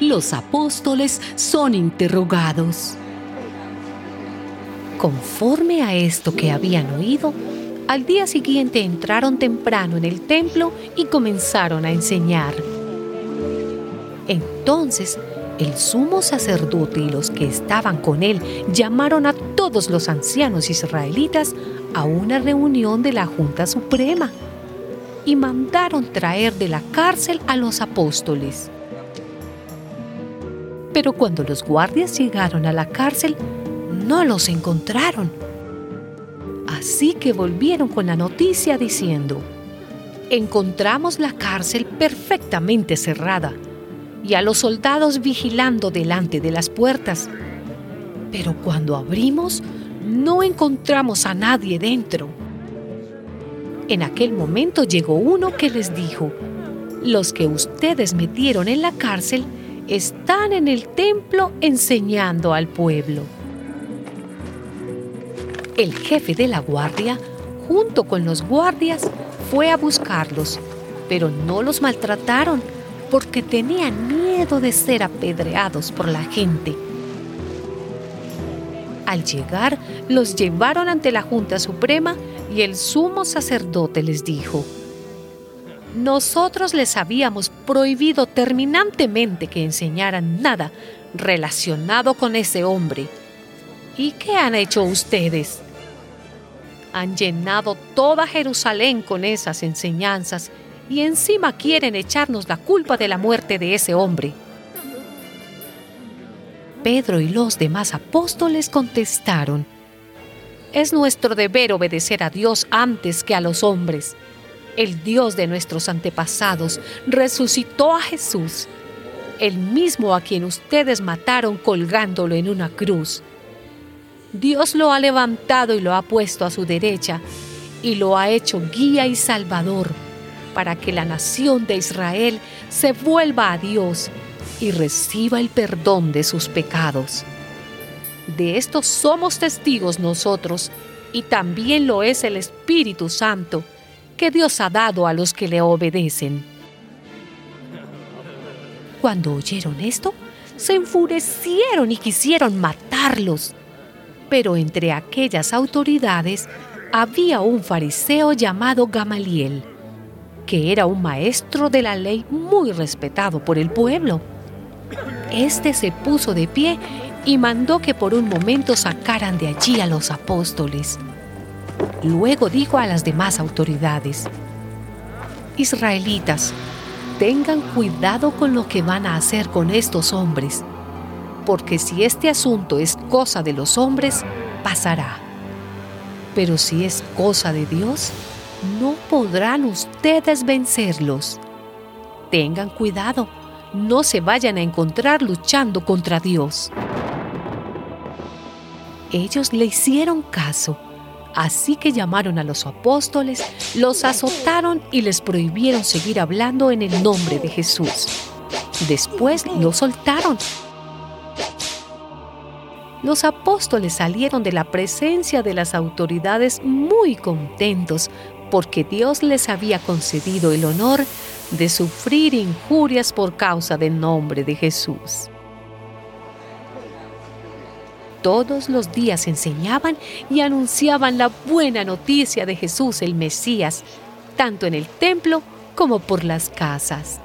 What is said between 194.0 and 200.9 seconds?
se vayan a encontrar luchando contra Dios. Ellos le hicieron caso,